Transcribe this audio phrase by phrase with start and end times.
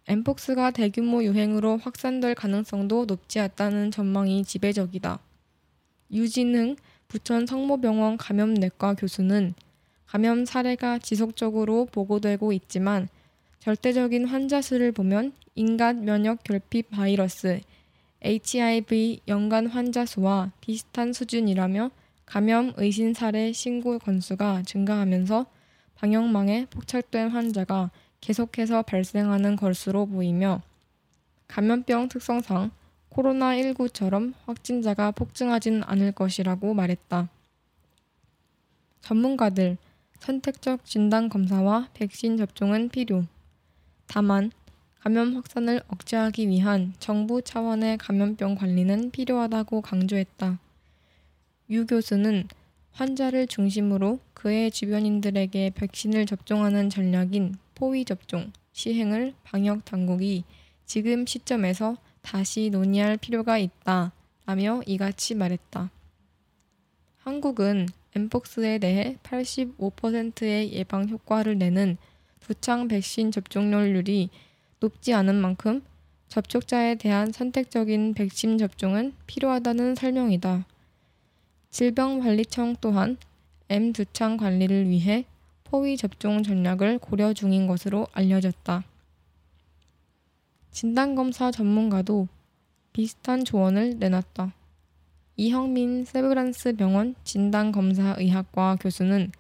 [0.07, 5.19] 엠폭스가 대규모 유행으로 확산될 가능성도 높지 않다는 전망이 지배적이다.
[6.11, 6.75] 유진흥
[7.07, 9.53] 부천 성모병원 감염내과 교수는
[10.05, 13.07] 감염 사례가 지속적으로 보고되고 있지만
[13.59, 17.61] 절대적인 환자 수를 보면 인간 면역 결핍 바이러스
[18.23, 21.91] HIV 연간 환자 수와 비슷한 수준이라며
[22.25, 25.45] 감염 의심 사례 신고 건수가 증가하면서
[25.95, 27.91] 방역망에 포착된 환자가
[28.21, 30.61] 계속해서 발생하는 것으로 보이며
[31.47, 32.71] 감염병 특성상
[33.09, 37.29] 코로나19처럼 확진자가 폭증하진 않을 것이라고 말했다.
[39.01, 39.77] 전문가들,
[40.19, 43.25] 선택적 진단 검사와 백신 접종은 필요.
[44.07, 44.51] 다만,
[45.03, 50.59] 감염 확산을 억제하기 위한 정부 차원의 감염병 관리는 필요하다고 강조했다.
[51.71, 52.47] 유 교수는
[52.91, 60.43] 환자를 중심으로 그의 주변인들에게 백신을 접종하는 전략인 포위 접종 시행을 방역 당국이
[60.85, 64.11] 지금 시점에서 다시 논의할 필요가 있다.
[64.45, 65.89] 라며 이같이 말했다.
[67.17, 71.97] 한국은 엠폭스에 대해 85%의 예방 효과를 내는
[72.39, 74.29] 두창 백신 접종률이
[74.81, 75.81] 높지 않은 만큼
[76.27, 80.65] 접촉자에 대한 선택적인 백신 접종은 필요하다는 설명이다.
[81.69, 83.17] 질병관리청 또한
[83.69, 85.25] M 두창 관리를 위해
[85.63, 88.83] 포위 접종 전략을 고려 중인 것으로 알려졌다.
[90.71, 92.27] 진단검사 전문가도
[92.91, 94.53] 비슷한 조언을 내놨다.
[95.37, 99.31] 이형민 세브란스 병원 진단검사의학과 교수는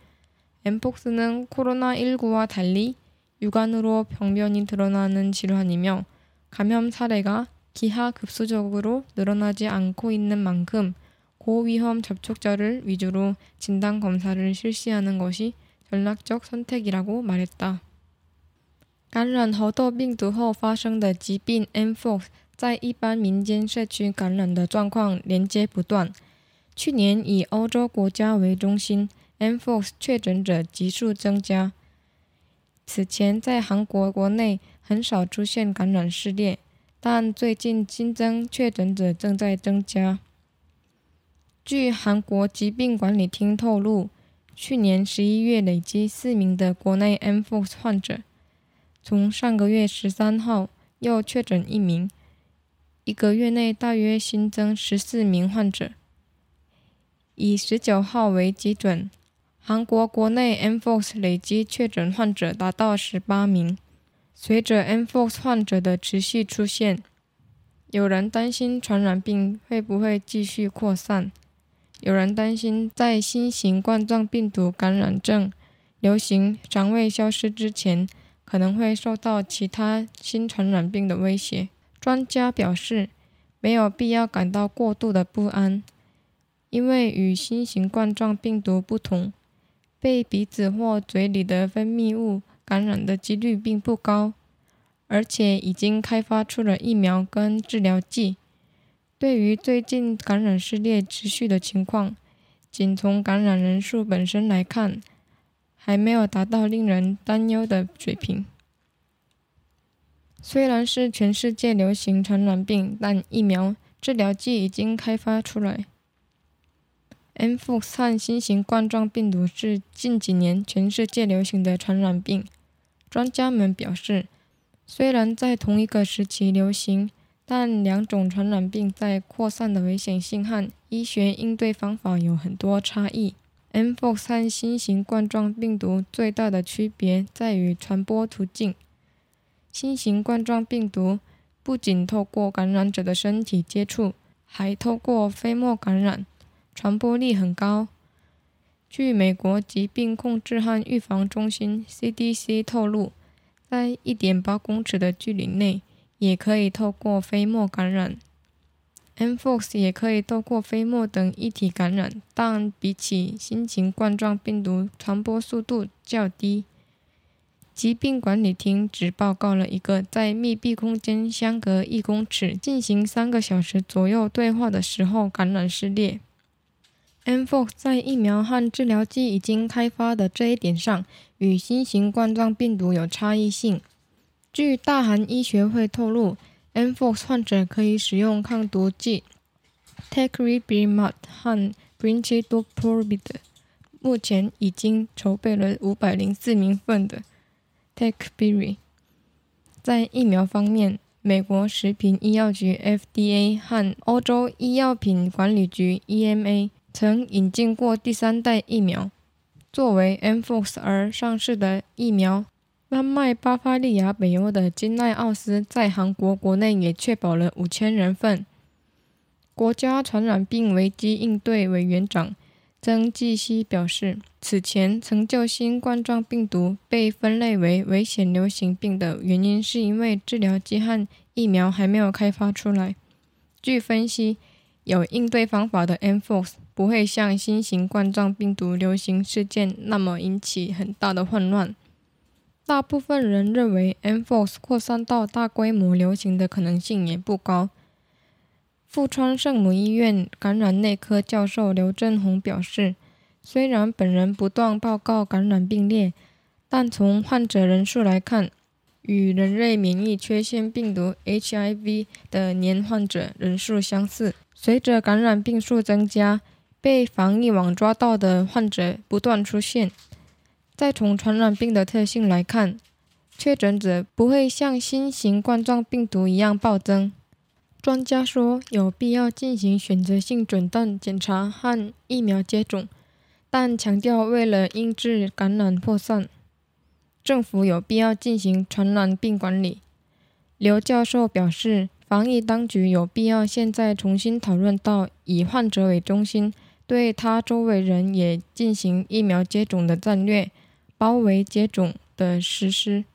[0.65, 2.95] 엠폭스는 코로나19와 달리
[3.42, 6.04] 육안으로 병변이 드러나는 질환이며
[6.50, 10.94] 감염 사례가 기하급수적으로 늘어나지 않고 있는 만큼
[11.38, 15.52] 고위험 접촉자를 위주로 진단검사를 실시하는 것이
[15.90, 17.80] 전략적 선택이라고 말했다.
[19.10, 22.24] 感染猴痘病毒后发生的疾病 Mpox，
[22.56, 26.12] 在一般民间社区感染的状况连接不断。
[26.74, 29.08] 去年以欧洲国家为中心，
[29.38, 31.72] Mpox 确诊者急速增加。
[32.93, 36.57] 此前在韩国国内很少出现感染事例，
[36.99, 40.19] 但最近新增确诊者正在增加。
[41.63, 44.09] 据韩国疾病管理厅透露，
[44.53, 48.19] 去年十一月累计四名的国内 Mpox 患者。
[49.01, 50.67] 从上个月十三号
[50.99, 52.11] 又确诊一名，
[53.05, 55.91] 一个月内大约新增十四名患者。
[57.35, 59.09] 以十九号为基准，
[59.63, 63.77] 韩国国内 Mpox 累计确诊患者达到十八名。
[64.33, 67.01] 随着 Mpox 患者的持续出现，
[67.91, 71.31] 有人担心传染病会不会继续扩散？
[72.01, 75.51] 有人担心在新型冠状病毒感染症
[75.99, 78.07] 流行尚未消失之前。
[78.43, 81.69] 可能会受到其他新传染病的威胁。
[82.01, 83.07] 专家表示，
[83.61, 85.81] 没有必要感到过度的不安，
[86.69, 89.31] 因为与新型冠状病毒不同，
[90.01, 94.33] 被鼻子或嘴里的分泌物感染的几率并不高，
[95.07, 98.35] 而且已经开发出了疫苗跟治疗剂。
[99.17, 102.17] 对于最近感染肆虐持续的情况，
[102.69, 105.01] 仅从感染人数本身来看。
[105.83, 108.45] 还没有达到令人担忧的水平。
[110.39, 115.85] 虽然是全世界流行传染病，但疫苗治疗剂已经开发出来。
[117.33, 122.45] M f x 和新型冠状病毒是近几年全世界流行的传染病。
[123.09, 124.27] 专家们表示，
[124.85, 127.09] 虽然在同一个时期流行，
[127.45, 133.33] 但两种传染病在扩散的危险性和医学应对方法有很多差异。
[133.71, 133.93] M.
[133.93, 138.75] Fox 和新型冠状病毒最大的区别在于传播途径。
[139.71, 141.19] 新型冠状病毒
[141.63, 144.13] 不仅透过感染者的身体接触，
[144.45, 146.25] 还透过飞沫感染，
[146.81, 147.89] 传播力很高。
[148.89, 153.11] 据美国疾病控制和预防中心 （CDC） 透露，
[153.69, 155.83] 在1.8公尺的距离内，
[156.17, 158.17] 也可以透过飞沫感染。
[159.15, 166.63] Mpox 也可以透过飞沫等液体感染，但比起新型冠状病毒，传播速度较低。
[167.75, 176.19] 疾病管理厅只报告了一个在密闭空间相隔一公尺、进行三个小时左右对话的时候感染失裂。
[177.25, 181.05] mFox 在疫苗和治疗剂已经开发的这一点上，
[181.37, 183.81] 与新型冠状病毒有差异性。
[184.51, 186.37] 据大韩医学会透露。
[186.73, 189.25] ，mFox 患者可以使用抗毒剂
[190.09, 193.19] Tecrivimab 和 Brincidofovir。
[193.99, 197.23] 目前已经筹备了五百零四名份的
[197.93, 198.77] Tecbiri。
[199.83, 209.09] 在疫苗方面，美国食品医药局 （FDA） 和欧洲医药品管理局 （EMA） 曾引进过第三代疫苗。
[209.71, 212.45] 作为 Mfox 而上市的疫苗，
[212.89, 218.45] 丹麦巴伐利亚北欧的金奈奥斯在韩国国内也确保了五千人份。
[219.55, 222.35] 国家传染病危机应对委员长
[222.81, 232.95] 曾纪熙表示，此前曾就新冠状病毒被分类为危险流行病的原因，是因为治疗剂和疫苗还没有开发出来。
[233.61, 234.37] 据分析，
[234.83, 241.75] 有应对方法的 Mfox 不会像新型冠状病毒流行事件那么引起很大的混乱。
[242.65, 247.69] 大部分人认为 Mfox 扩散到大规模流行的可能性也不高。
[248.87, 252.95] 富川圣母医院感染内科教授刘振宏表示，
[253.43, 256.13] 虽然本人不断报告感染病例，
[256.67, 258.51] 但从患者人数来看，
[259.03, 264.35] 与人类免疫缺陷病毒 （HIV） 的年患者人数相似。
[264.53, 266.41] 随着感染病数增加，
[266.79, 269.91] 被防疫网抓到的患者不断出现。
[270.75, 272.77] 再从传染病的特性来看，
[273.37, 277.11] 确诊者不会像新型冠状病毒一样暴增。
[277.81, 282.87] 专家说，有必要进行选择性诊断检查和疫苗接种，
[283.49, 286.29] 但强调为了抑制感染扩散，
[287.23, 289.79] 政府有必要进行传染病管理。
[290.57, 296.53] 刘教授表示，防疫当局有必要现在重新讨论到以患者为中心，
[296.85, 300.51] 对他周围人也进行疫苗接种的战略，
[300.97, 303.05] 包围接种的实施。